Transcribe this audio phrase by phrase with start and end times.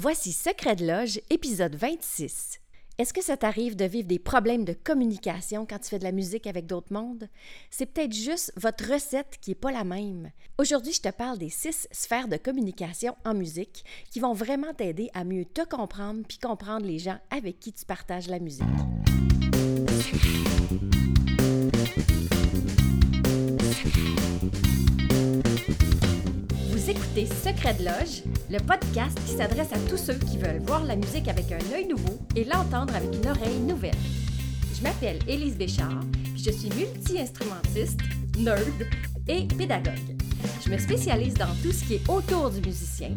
[0.00, 2.60] Voici Secret de Loge, épisode 26.
[2.98, 6.12] Est-ce que ça t'arrive de vivre des problèmes de communication quand tu fais de la
[6.12, 7.28] musique avec d'autres mondes?
[7.68, 10.30] C'est peut-être juste votre recette qui n'est pas la même.
[10.56, 15.10] Aujourd'hui, je te parle des six sphères de communication en musique qui vont vraiment t'aider
[15.14, 18.62] à mieux te comprendre puis comprendre les gens avec qui tu partages la musique.
[27.18, 30.96] Écoutez Secret de Loge, le podcast qui s'adresse à tous ceux qui veulent voir la
[30.96, 33.96] musique avec un œil nouveau et l'entendre avec une oreille nouvelle.
[34.76, 36.00] Je m'appelle Élise Béchard,
[36.34, 38.00] puis je suis multi-instrumentiste,
[38.38, 38.86] nerd
[39.26, 40.16] et pédagogue.
[40.64, 43.10] Je me spécialise dans tout ce qui est autour du musicien,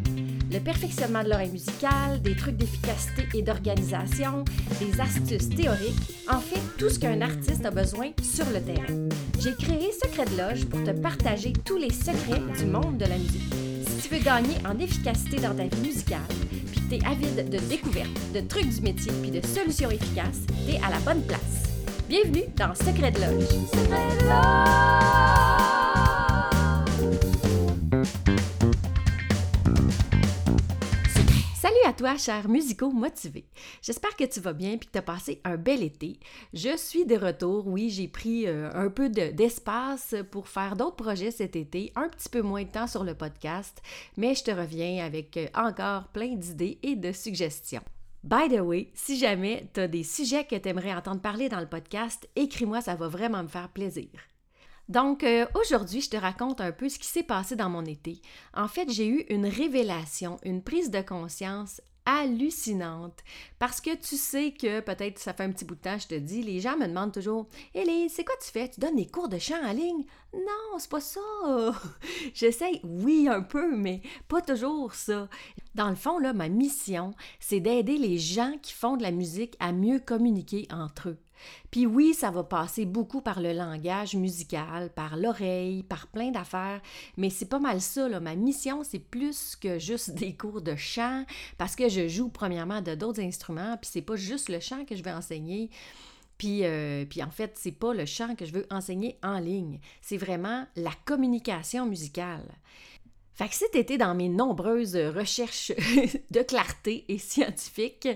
[0.50, 4.44] le perfectionnement de l'oreille musicale, des trucs d'efficacité et d'organisation,
[4.80, 9.08] des astuces théoriques, en fait tout ce qu'un artiste a besoin sur le terrain.
[9.38, 13.18] J'ai créé Secret de Loge pour te partager tous les secrets du monde de la
[13.18, 13.71] musique.
[14.12, 16.20] Veux gagner en efficacité dans ta vie musicale,
[16.70, 20.42] puis que tu es avide de découvertes, de trucs du métier, puis de solutions efficaces,
[20.66, 21.62] tu es à la bonne place.
[22.10, 23.20] Bienvenue dans Secret de.
[23.20, 25.61] Secret de Loge!
[31.84, 33.44] À toi, chers musicaux motivés.
[33.82, 36.20] J'espère que tu vas bien et que tu as passé un bel été.
[36.54, 37.66] Je suis de retour.
[37.66, 42.28] Oui, j'ai pris euh, un peu d'espace pour faire d'autres projets cet été, un petit
[42.28, 43.82] peu moins de temps sur le podcast,
[44.16, 47.82] mais je te reviens avec euh, encore plein d'idées et de suggestions.
[48.22, 51.60] By the way, si jamais tu as des sujets que tu aimerais entendre parler dans
[51.60, 54.08] le podcast, écris-moi, ça va vraiment me faire plaisir.
[54.88, 58.20] Donc, euh, aujourd'hui, je te raconte un peu ce qui s'est passé dans mon été.
[58.54, 63.20] En fait, j'ai eu une révélation, une prise de conscience hallucinante.
[63.58, 66.14] Parce que tu sais que peut-être ça fait un petit bout de temps, je te
[66.14, 68.68] dis, les gens me demandent toujours Élise, c'est quoi tu fais?
[68.68, 71.20] Tu donnes des cours de chant en ligne Non, c'est pas ça.
[72.34, 75.28] J'essaye, oui, un peu, mais pas toujours ça.
[75.74, 79.56] Dans le fond, là, ma mission, c'est d'aider les gens qui font de la musique
[79.60, 81.18] à mieux communiquer entre eux.
[81.70, 86.80] Puis oui, ça va passer beaucoup par le langage musical, par l'oreille, par plein d'affaires,
[87.16, 88.08] mais c'est pas mal ça.
[88.20, 91.24] Ma mission, c'est plus que juste des cours de chant,
[91.58, 94.96] parce que je joue premièrement de d'autres instruments, puis c'est pas juste le chant que
[94.96, 95.70] je vais enseigner.
[96.38, 99.78] Puis, euh, puis, en fait, c'est pas le chant que je veux enseigner en ligne,
[100.00, 102.48] c'est vraiment la communication musicale.
[103.34, 105.72] Fait que cet été, dans mes nombreuses recherches
[106.30, 108.08] de clarté et scientifiques,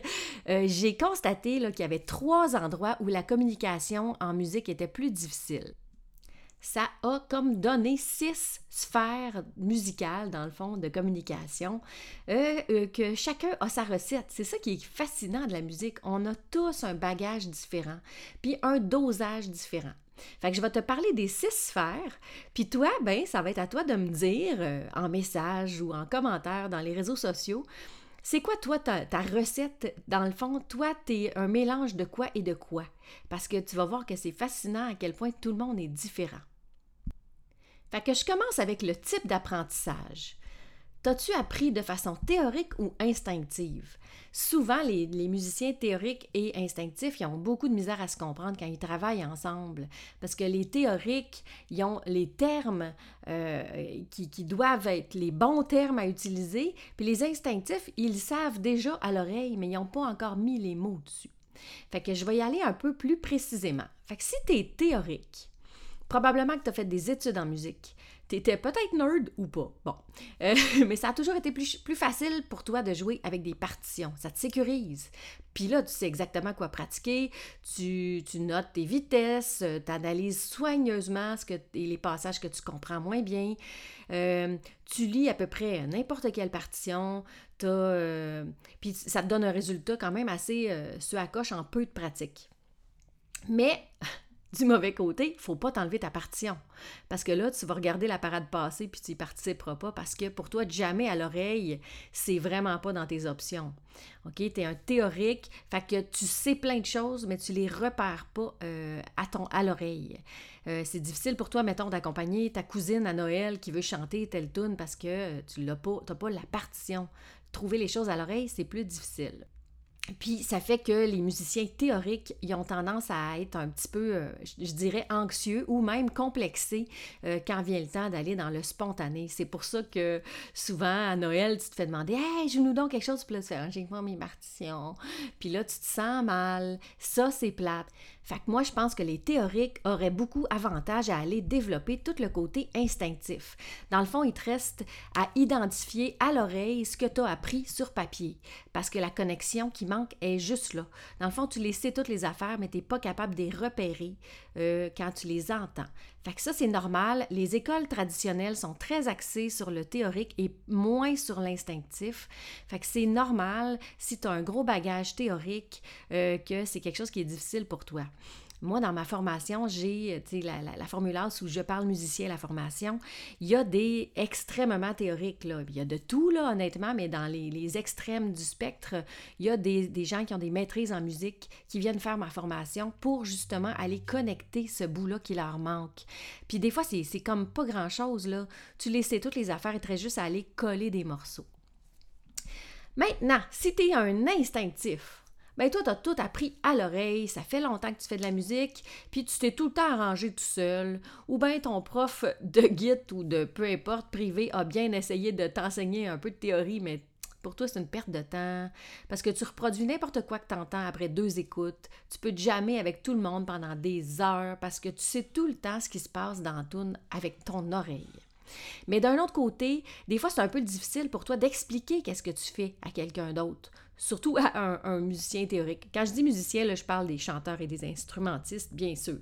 [0.48, 5.10] euh, j'ai constaté qu'il y avait trois endroits où la communication en musique était plus
[5.10, 5.74] difficile.
[6.60, 11.80] Ça a comme donné six sphères musicales, dans le fond, de communication,
[12.28, 14.26] euh, euh, que chacun a sa recette.
[14.28, 15.98] C'est ça qui est fascinant de la musique.
[16.02, 17.98] On a tous un bagage différent,
[18.42, 19.92] puis un dosage différent.
[20.40, 22.18] Fait que je vais te parler des six sphères,
[22.54, 25.92] puis toi, ben, ça va être à toi de me dire euh, en message ou
[25.92, 27.64] en commentaire dans les réseaux sociaux,
[28.22, 29.94] c'est quoi toi ta, recette?
[30.08, 32.82] Dans le fond, toi, tu es un mélange de quoi et de quoi?
[33.28, 35.86] Parce que tu vas voir que c'est fascinant à quel point tout le monde est
[35.86, 36.40] différent.
[37.92, 40.36] Fait que je commence avec le type d'apprentissage.
[41.06, 43.96] T'as-tu appris de façon théorique ou instinctive?
[44.32, 48.66] Souvent, les, musiciens théoriques et instinctifs, ils ont beaucoup de misère à se comprendre quand
[48.66, 49.88] ils travaillent ensemble.
[50.20, 52.92] Parce que les théoriques, ils ont les termes
[53.28, 56.74] euh, qui, qui, doivent être les bons termes à utiliser.
[56.96, 60.74] Puis les instinctifs, ils savent déjà à l'oreille, mais ils n'ont pas encore mis les
[60.74, 61.30] mots dessus.
[61.92, 63.86] Fait que je vais y aller un peu plus précisément.
[64.06, 65.50] Fait que si tu es théorique,
[66.08, 67.96] probablement que tu as fait des études en musique,
[68.28, 69.72] T'étais peut-être nerd ou pas.
[69.84, 69.94] Bon.
[70.42, 70.54] Euh,
[70.86, 74.12] mais ça a toujours été plus, facile pour toi de jouer avec des partitions.
[74.16, 75.10] Ça te sécurise.
[75.54, 77.30] Puis là, tu sais exactement quoi pratiquer.
[77.76, 79.62] Tu, tu notes tes vitesses.
[79.62, 83.54] Euh, tu analyses soigneusement ce que, les passages que tu comprends moins bien.
[84.10, 84.56] Euh,
[84.86, 87.22] tu lis à peu près n'importe quelle partition.
[87.58, 90.68] puis ça te donne un résultat quand même assez
[90.98, 92.50] ce à coche en peu de pratique.
[93.48, 93.84] Mais
[94.56, 96.56] du mauvais côté, faut pas t'enlever ta partition.
[97.08, 100.14] Parce que là, tu vas regarder la parade passer puis tu n'y participeras pas parce
[100.14, 101.80] que pour toi, jamais à l'oreille,
[102.12, 103.74] c'est vraiment pas dans tes options.
[104.26, 104.34] OK?
[104.36, 108.26] Tu es un théorique, fait que tu sais plein de choses, mais tu les repères
[108.32, 110.20] pas euh, à, ton, à l'oreille.
[110.66, 114.50] Euh, c'est difficile pour toi, mettons, d'accompagner ta cousine à Noël qui veut chanter telle
[114.50, 117.08] tune parce que tu n'as pas, pas la partition.
[117.52, 119.46] Trouver les choses à l'oreille, c'est plus difficile.
[120.18, 124.14] Puis ça fait que les musiciens théoriques, ils ont tendance à être un petit peu,
[124.14, 126.88] euh, je dirais, anxieux ou même complexés
[127.24, 129.28] euh, quand vient le temps d'aller dans le spontané.
[129.28, 130.22] C'est pour ça que
[130.54, 133.48] souvent à Noël, tu te fais demander Hey, joue-nous donc quelque chose, puis là tu
[133.48, 134.94] fais ah, J'ai pas mes partitions.
[135.38, 136.78] Puis là, tu te sens mal.
[136.98, 137.86] Ça, c'est plate.
[138.26, 142.16] Fait que moi, je pense que les théoriques auraient beaucoup avantage à aller développer tout
[142.18, 143.56] le côté instinctif.
[143.92, 144.84] Dans le fond, il te reste
[145.16, 148.36] à identifier à l'oreille ce que tu as appris sur papier,
[148.72, 150.86] parce que la connexion qui manque est juste là.
[151.20, 153.44] Dans le fond, tu les sais toutes les affaires, mais tu n'es pas capable de
[153.44, 154.16] les repérer
[154.56, 155.86] euh, quand tu les entends.
[156.24, 157.26] Fait ça, c'est normal.
[157.30, 162.28] Les écoles traditionnelles sont très axées sur le théorique et moins sur l'instinctif.
[162.66, 165.82] Fait c'est normal, si tu as un gros bagage théorique,
[166.12, 168.04] euh, que c'est quelque chose qui est difficile pour toi.
[168.62, 172.98] Moi, dans ma formation, j'ai la, la, la formulaire où je parle musicien, la formation,
[173.40, 175.44] il y a des extrêmement théoriques.
[175.44, 175.62] Là.
[175.68, 178.94] Il y a de tout, là, honnêtement, mais dans les, extrêmes du spectre,
[179.38, 182.16] il y a des, des, gens qui ont des maîtrises en musique qui viennent faire
[182.16, 186.04] ma formation pour justement aller connecter ce bout-là qui leur manque.
[186.48, 188.26] Puis des fois, c'est comme pas grand-chose.
[188.26, 188.46] là.
[188.78, 191.46] Tu les sais toutes les affaires, il te juste à aller coller des morceaux.
[192.96, 195.22] Maintenant, si tu es un instinctif,
[195.56, 198.22] ben toi, tu as tout appris à l'oreille, ça fait longtemps que tu fais de
[198.22, 202.24] la musique, puis tu t'es tout le temps arrangé tout seul, ou bien ton prof
[202.40, 206.36] de guide ou de peu importe privé a bien essayé de t'enseigner un peu de
[206.36, 207.02] théorie, mais
[207.46, 208.68] pour toi, c'est une perte de temps
[209.08, 211.88] parce que tu reproduis n'importe quoi que tu entends après deux écoutes.
[212.10, 215.46] Tu peux jamais avec tout le monde pendant des heures parce que tu sais tout
[215.46, 218.08] le temps ce qui se passe dans ton avec ton oreille.
[218.88, 222.30] Mais d'un autre côté, des fois, c'est un peu difficile pour toi d'expliquer qu'est-ce que
[222.30, 225.88] tu fais à quelqu'un d'autre, surtout à un, musicien théorique.
[225.92, 229.18] Quand je dis musicien, je parle des chanteurs et des instrumentistes, bien sûr.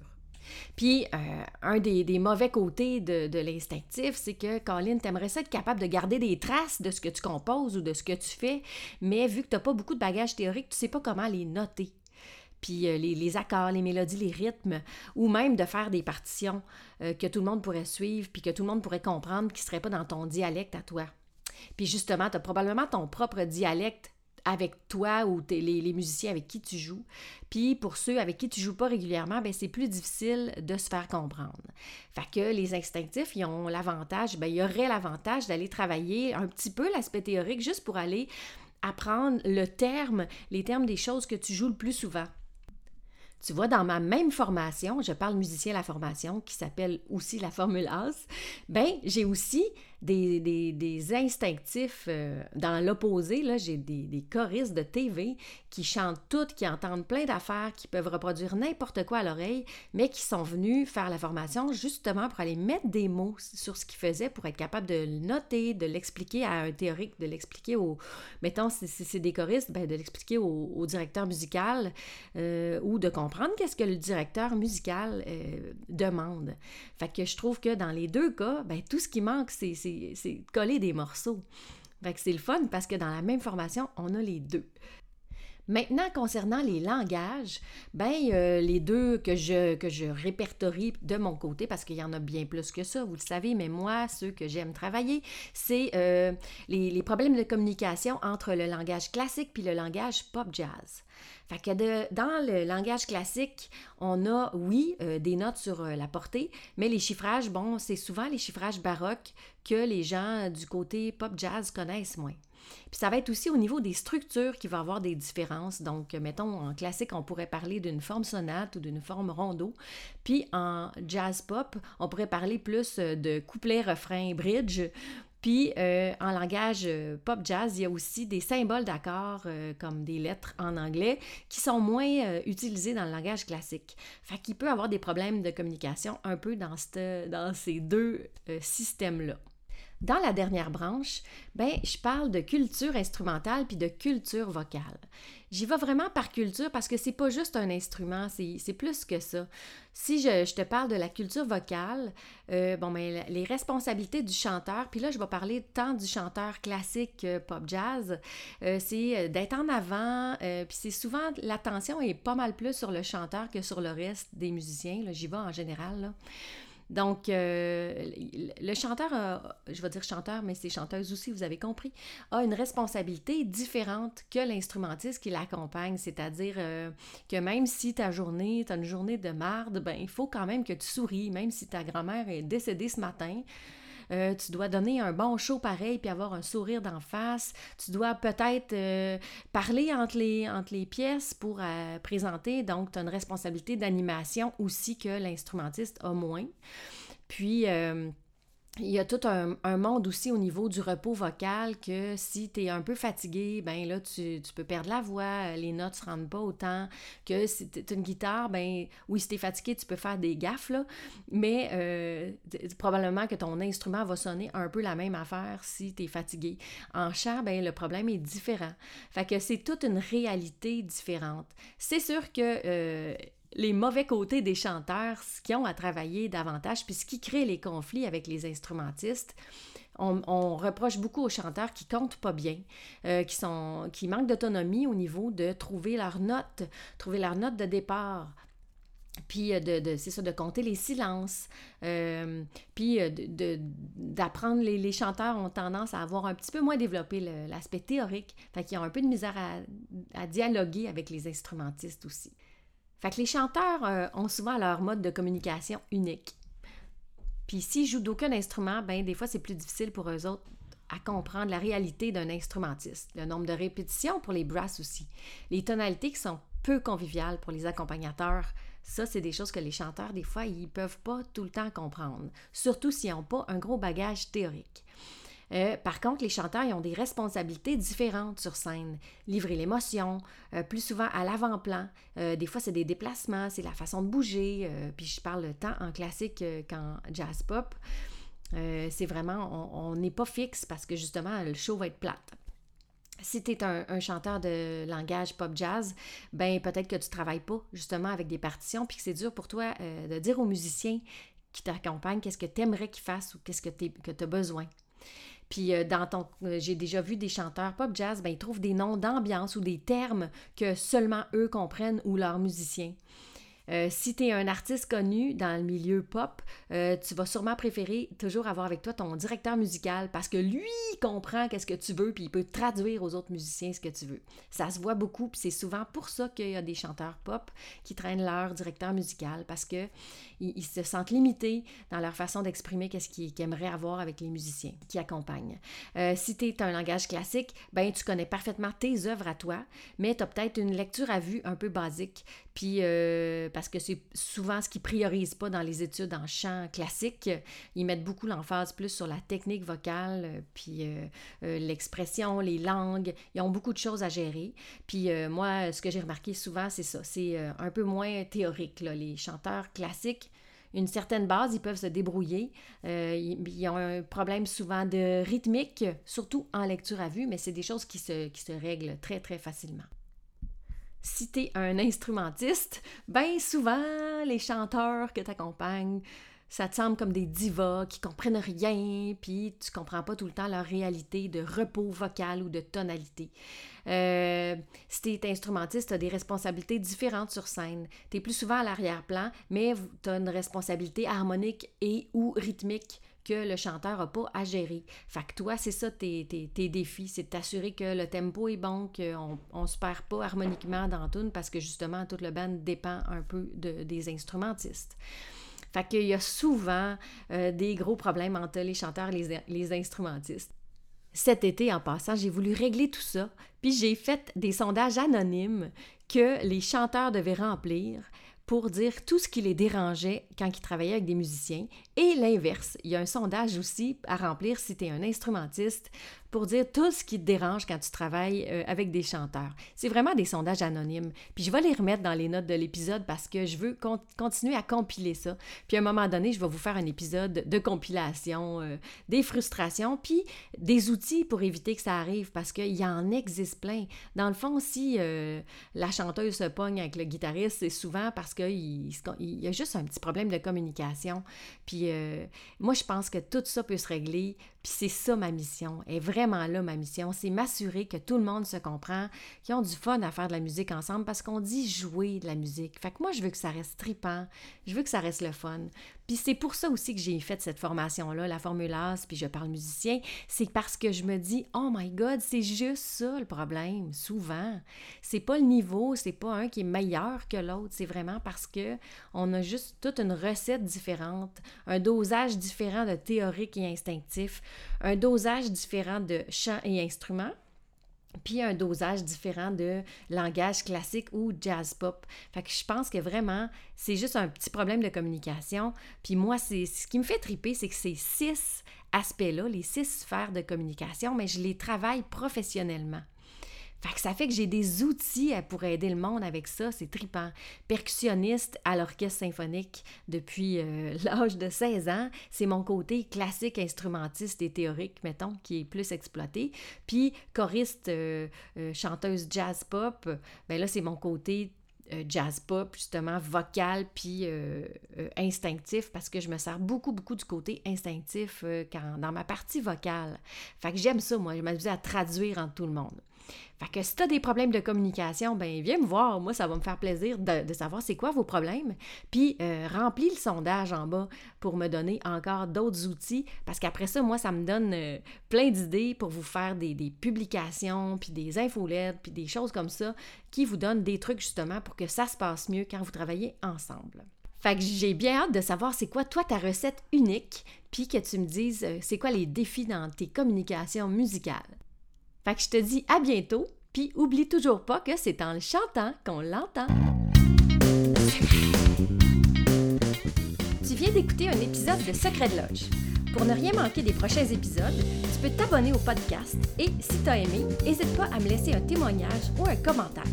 [0.77, 5.81] Puis, euh, un des, mauvais côtés de, l'instinctif, c'est que, Colin, t'aimerais ça être capable
[5.81, 8.63] de garder des traces de ce que tu composes ou de ce que tu fais,
[9.01, 11.45] mais vu que tu n'as pas beaucoup de bagages théoriques, tu sais pas comment les
[11.45, 11.93] noter
[12.65, 14.81] puis euh, les, accords, les mélodies, les rythmes,
[15.15, 16.63] ou même de faire des partitions
[17.03, 19.61] euh, que tout le monde pourrait suivre, puis que tout le monde pourrait comprendre, qui
[19.61, 21.05] ne seraient pas dans ton dialecte à toi.
[21.77, 24.14] Puis justement, tu as probablement ton propre dialecte
[24.45, 27.05] avec toi ou les, musiciens avec qui tu joues.
[27.51, 30.89] Puis pour ceux avec qui tu joues pas régulièrement, ben c'est plus difficile de se
[30.89, 31.63] faire comprendre.
[32.13, 36.47] Fait que les instinctifs, ils ont l'avantage, ben il y aurait l'avantage d'aller travailler un
[36.47, 38.29] petit peu l'aspect théorique juste pour aller
[38.83, 42.27] apprendre le terme, les termes des choses que tu joues le plus souvent.
[43.45, 47.51] Tu vois, dans ma même formation, je parle musicien la formation qui s'appelle aussi la
[47.51, 48.27] Formule As,
[48.71, 49.63] ben j'ai aussi
[50.05, 53.43] des, instinctifs euh, dans l'opposé.
[53.43, 55.37] Là, j'ai des, choristes de TV
[55.71, 60.09] qui chantent toutes, qui entendent plein d'affaires, qui peuvent reproduire n'importe quoi à l'oreille, mais
[60.09, 63.99] qui sont venus faire la formation justement pour aller mettre des mots sur ce qu'ils
[63.99, 67.99] faisaient, pour être capable de le noter, de l'expliquer à un théorique, de l'expliquer au,
[68.43, 71.93] mettons, si c'est des choristes, ben, de l'expliquer au, directeur musical
[72.37, 76.55] euh, ou de comprendre qu'est-ce que le directeur musical euh, demande.
[76.99, 79.75] Fait que je trouve que dans les deux cas, ben, tout ce qui manque, c'est
[80.53, 81.43] coller des morceaux.
[82.03, 84.67] Fait c'est le fun parce que dans la même formation, on a les deux.
[85.67, 87.61] Maintenant, concernant les langages,
[87.95, 92.03] ben euh, les deux que je, que je répertorie de mon côté, parce qu'il y
[92.03, 95.23] en a bien plus que ça, vous le savez, mais moi, ceux que j'aime travailler,
[95.55, 96.33] c'est euh,
[96.69, 101.03] les, problèmes de communication entre le langage classique puis le langage pop jazz.
[101.49, 103.71] Fait que dans le langage classique,
[104.01, 108.29] on a, oui, euh, des notes sur la portée, mais les chiffrages, bon, c'est souvent
[108.29, 109.33] les chiffrages baroques
[109.65, 112.35] que les gens du côté pop jazz connaissent moins.
[112.91, 115.83] Puis ça va être aussi au niveau des structures qu'il va avoir des différences.
[115.83, 119.75] Donc, mettons, en classique, on pourrait parler d'une forme sonate ou d'une forme rondeau.
[120.23, 124.81] Puis en jazz pop, on pourrait parler plus euh, de couplet, refrain, bridge
[125.45, 129.75] puis euh, en langage euh, pop jazz, il y a aussi des symboles d'accords euh,
[129.79, 131.19] comme des lettres en anglais
[131.51, 133.95] qui sont moins utilisés dans le langage classique.
[134.23, 136.77] Fait qu'il peut avoir des problèmes de communication un peu dans,
[137.29, 138.23] dans ces deux
[138.59, 139.37] systèmes-là.
[140.05, 141.23] Dans la dernière branche,
[141.55, 145.01] ben, je parle de culture instrumentale puis de culture vocale.
[145.51, 149.19] J'y vais vraiment par culture parce que c'est pas juste un instrument, c'est plus que
[149.19, 149.47] ça.
[149.95, 152.13] Si je, te parle de la culture vocale,
[152.53, 156.61] euh, bon, ben, les responsabilités du chanteur, puis là, je vais parler tant du chanteur
[156.61, 158.19] classique pop jazz,
[158.63, 162.91] euh, c'est euh, d'être en avant, puis c'est souvent, l'attention est pas mal plus sur
[162.91, 166.13] le chanteur que sur le reste des musiciens, j'y vais en général.
[166.91, 168.11] Donc, euh,
[168.61, 171.93] le chanteur, je vais dire chanteur, mais c'est chanteuse aussi, vous avez compris,
[172.31, 175.97] a une responsabilité différente que l'instrumentiste qui l'accompagne.
[175.97, 176.91] C'est-à-dire euh,
[177.29, 180.47] que même si ta journée, tu as une journée de marde, ben, il faut quand
[180.47, 183.43] même que tu souris, même si ta grand-mère est décédée ce matin.
[184.11, 187.53] Euh, tu dois donner un bon show pareil puis avoir un sourire d'en face.
[187.83, 189.19] Tu dois peut-être euh,
[189.53, 192.63] parler entre les, entre les pièces pour euh, présenter.
[192.63, 196.47] Donc, tu as une responsabilité d'animation aussi que l'instrumentiste a moins.
[197.29, 197.67] Puis,
[198.81, 202.65] il y a tout un, monde aussi au niveau du repos vocal que si tu
[202.65, 206.05] es un peu fatigué, ben là, tu, peux perdre la voix, les notes ne se
[206.05, 206.89] rendent pas autant
[207.25, 210.35] que si tu une guitare, ben oui, si tu es fatigué, tu peux faire des
[210.35, 210.85] gaffes, là,
[211.31, 212.33] mais euh,
[212.77, 216.59] probablement que ton instrument va sonner un peu la même affaire si tu es fatigué.
[216.95, 218.73] En chant, ben le problème est différent.
[219.11, 221.47] Fait que c'est toute une réalité différente.
[221.79, 222.61] C'est sûr que...
[222.65, 223.15] Euh,
[223.55, 227.45] les mauvais côtés des chanteurs, ce qui ont à travailler davantage, puis ce qui crée
[227.45, 229.35] les conflits avec les instrumentistes.
[229.97, 232.59] On, reproche beaucoup aux chanteurs qui comptent pas bien,
[233.05, 236.65] euh, qui, sont, qui manquent d'autonomie au niveau de trouver leur note,
[236.99, 238.35] trouver leur note de départ,
[239.29, 241.49] puis euh, de, c'est ça, de compter les silences,
[241.85, 242.43] euh,
[242.75, 242.99] puis
[243.97, 248.35] d'apprendre, les, les, chanteurs ont tendance à avoir un petit peu moins développé l'aspect théorique,
[248.53, 252.33] fait qu'ils ont un peu de misère à, à dialoguer avec les instrumentistes aussi.
[253.05, 256.35] Fait que les chanteurs euh, ont souvent leur mode de communication unique.
[257.47, 260.47] Puis s'ils jouent d'aucun instrument, ben des fois c'est plus difficile pour eux autres
[260.89, 263.11] à comprendre la réalité d'un instrumentiste.
[263.15, 265.07] Le nombre de répétitions pour les brasses aussi.
[265.51, 268.47] Les tonalités qui sont peu conviviales pour les accompagnateurs,
[268.83, 271.69] ça c'est des choses que les chanteurs des fois ils peuvent pas tout le temps
[271.69, 274.83] comprendre, surtout s'ils n'ont pas un gros bagage théorique.
[275.55, 278.99] Euh, par contre, les chanteurs ont des responsabilités différentes sur scène.
[279.29, 280.19] Livrer l'émotion,
[280.53, 281.89] euh, plus souvent à l'avant-plan.
[282.19, 284.71] Euh, des fois, c'est des déplacements, c'est la façon de bouger.
[284.97, 287.75] puis je parle tant en classique qu'en jazz pop.
[288.53, 292.33] c'est vraiment, on n'est pas fixe parce que justement, le show va être plate.
[293.23, 295.95] Si tu es un, chanteur de langage pop jazz,
[296.33, 299.49] ben peut-être que tu travailles pas justement avec des partitions, puis que c'est dur pour
[299.49, 301.01] toi de dire aux musiciens
[301.53, 304.67] qui t'accompagnent qu'est-ce que tu aimerais qu'ils fassent ou qu'est-ce que tu as besoin.
[305.49, 308.61] Puis euh, dans ton, euh, j'ai déjà vu des chanteurs pop jazz, ben, ils trouvent
[308.61, 312.95] des noms d'ambiance ou des termes que seulement eux comprennent ou leurs musiciens.
[313.71, 317.57] Euh, si tu es un artiste connu dans le milieu pop, euh, tu vas sûrement
[317.57, 320.63] préférer toujours avoir avec toi ton directeur musical parce que lui
[321.01, 324.07] comprend qu'est-ce que tu veux puis il peut traduire aux autres musiciens ce que tu
[324.07, 324.21] veux.
[324.51, 327.51] Ça se voit beaucoup puis c'est souvent pour ça qu'il y a des chanteurs pop
[327.85, 329.89] qui traînent leur directeur musical parce que
[330.41, 334.73] ils, se sentent limités dans leur façon d'exprimer qu'est-ce qu'ils aimeraient avoir avec les musiciens
[334.89, 335.59] qui accompagnent.
[335.97, 339.65] Euh, si tu es un langage classique, ben tu connais parfaitement tes œuvres à toi,
[339.99, 342.79] mais tu as peut-être une lecture à vue un peu basique puis
[343.55, 347.31] parce que c'est souvent ce qu'ils priorisent pas dans les études en chant classique.
[347.77, 351.07] Ils mettent beaucoup l'emphase plus sur la technique vocale, euh, puis euh,
[351.45, 353.15] euh, l'expression, les langues.
[353.35, 354.53] Ils ont beaucoup de choses à gérer.
[354.89, 357.05] Puis moi, ce que j'ai remarqué souvent, c'est ça.
[357.05, 358.81] C'est un peu moins théorique.
[358.81, 358.95] Là.
[358.95, 360.31] Les chanteurs classiques,
[360.73, 362.51] une certaine base, ils peuvent se débrouiller.
[362.83, 367.63] ils, ont un problème souvent de rythmique, surtout en lecture à vue, mais c'est des
[367.63, 369.85] choses qui se, qui se règlent très, très facilement
[371.05, 376.01] si un instrumentiste, ben souvent, les chanteurs que tu accompagnes,
[376.49, 380.33] ça te semble comme des divas qui comprennent rien, puis tu comprends pas tout le
[380.33, 383.31] temps leur réalité de repos vocal ou de tonalité.
[383.87, 384.57] Euh,
[384.89, 387.89] si tu es instrumentiste, tu as des responsabilités différentes sur scène.
[388.11, 393.01] Tu es plus souvent à l'arrière-plan, mais tu as une responsabilité harmonique et ou rythmique
[393.25, 394.85] que le chanteur n'a pas à gérer.
[395.09, 398.57] Fait que toi, c'est ça tes, tes, défis, c'est de t'assurer que le tempo est
[398.57, 402.49] bon, qu'on ne se perd pas harmoniquement dans tune parce que justement, toute le band
[402.61, 404.97] dépend un peu de, des instrumentistes.
[405.75, 406.97] Fait qu'il y a souvent
[407.33, 410.53] euh, des gros problèmes entre les chanteurs et les, les instrumentistes.
[411.13, 413.29] Cet été, en passant, j'ai voulu régler tout ça,
[413.61, 415.71] puis j'ai fait des sondages anonymes
[416.09, 418.03] que les chanteurs devaient remplir
[418.47, 421.67] pour dire tout ce qui les dérangeait quand ils travaillaient avec des musiciens.
[421.97, 425.91] Et l'inverse, il y a un sondage aussi à remplir si tu es un instrumentiste
[426.35, 429.55] pour dire tout ce qui te dérange quand tu travailles euh, avec des chanteurs.
[429.77, 431.13] C'est vraiment des sondages anonymes.
[431.37, 433.79] Puis je vais les remettre dans les notes de l'épisode parce que je veux
[434.17, 435.37] continuer à compiler ça.
[435.69, 439.23] Puis à un moment donné, je vais vous faire un épisode de compilation euh, des
[439.23, 440.25] frustrations, puis
[440.59, 443.85] des outils pour éviter que ça arrive parce qu'il y en existe plein.
[444.17, 445.41] Dans le fond, si euh,
[445.77, 449.77] la chanteuse se pogne avec le guitariste, c'est souvent parce qu'il il y a juste
[449.77, 451.23] un petit problème de communication.
[451.65, 451.91] Puis
[452.59, 456.01] moi, je pense que tout ça peut se régler puis c'est ça ma mission, est
[456.01, 459.09] vraiment là ma mission, c'est m'assurer que tout le monde se comprend,
[459.43, 462.27] qu'ils ont du fun à faire de la musique ensemble parce qu'on dit jouer de
[462.27, 462.81] la musique.
[462.81, 464.27] Fait que moi, je veux que ça reste tripant,
[464.67, 465.61] je veux que ça reste le fun.
[466.07, 468.75] Puis c'est pour ça aussi que j'ai fait cette formation-là, la Formule
[469.09, 472.83] puis je parle musicien, c'est parce que je me dis, oh my God, c'est juste
[472.83, 474.61] ça le problème, souvent.
[475.01, 478.47] C'est pas le niveau, c'est pas un qui est meilleur que l'autre, c'est vraiment parce
[478.47, 478.77] que
[479.13, 484.43] on a juste toute une recette différente, un dosage différent de théorique et instinctif,
[484.81, 487.31] un dosage différent de chant et instrument
[488.23, 492.07] puis un dosage différent de langage classique ou jazz pop.
[492.33, 495.73] Fait que je pense que vraiment, c'est juste un petit problème de communication.
[496.03, 500.01] Puis moi, c'est ce qui me fait triper, c'est que ces six aspects-là, les six
[500.01, 503.03] sphères de communication, mais je les travaille professionnellement.
[503.85, 506.91] Fait que ça fait que j'ai des outils pour aider le monde avec ça, c'est
[506.91, 507.31] tripant.
[507.69, 514.41] Percussionniste à l'orchestre symphonique depuis euh, l'âge de 16 ans, c'est mon côté classique instrumentiste
[514.41, 516.51] et théorique, mettons, qui est plus exploité.
[516.87, 518.27] Puis choriste, euh,
[518.57, 520.09] euh, chanteuse jazz pop,
[520.49, 521.53] ben là c'est mon côté
[522.09, 524.27] jazz pop, justement, vocal puis
[525.19, 528.43] instinctif, parce que je me sers beaucoup, beaucoup du côté instinctif
[528.99, 530.19] dans ma partie vocale.
[530.61, 533.01] Fait que j'aime ça, moi, je m'amuse à traduire en tout le monde.
[533.59, 536.21] Fait que si tu as des problèmes de communication, ben viens me voir.
[536.21, 538.75] Moi, ça va me faire plaisir de, savoir c'est quoi vos problèmes.
[539.11, 541.09] Puis euh, remplis le sondage en bas
[541.41, 543.25] pour me donner encore d'autres outils.
[543.47, 547.97] Parce qu'après ça, moi, ça me donne euh, plein d'idées pour vous faire des, publications,
[547.99, 549.95] puis des infolettes, puis des choses comme ça
[550.31, 553.37] qui vous donnent des trucs justement pour que ça se passe mieux quand vous travaillez
[553.43, 554.05] ensemble.
[554.41, 557.99] Fait que j'ai bien hâte de savoir c'est quoi toi ta recette unique, puis que
[557.99, 561.64] tu me dises euh, c'est quoi les défis dans tes communications musicales.
[562.25, 565.41] Fait que je te dis à bientôt, puis oublie toujours pas que c'est en le
[565.41, 566.67] chantant qu'on l'entend.
[570.67, 572.71] Tu viens d'écouter un épisode de Secret de Loge.
[573.13, 577.11] Pour ne rien manquer des prochains épisodes, tu peux t'abonner au podcast et, si tu
[577.11, 580.05] as aimé, n'hésite pas à me laisser un témoignage ou un commentaire.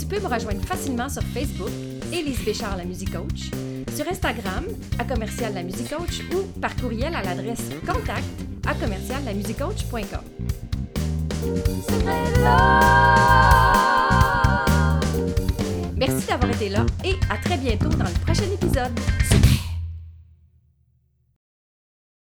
[0.00, 1.70] Tu peux me rejoindre facilement sur Facebook,
[2.10, 3.50] Élise Béchard, la musique coach,
[3.94, 4.64] sur Instagram,
[4.98, 8.24] à commercial la musique coach ou par courriel à l'adresse contact
[8.66, 9.22] à commercial
[15.96, 19.43] Merci d'avoir été là et à très bientôt dans le prochain épisode.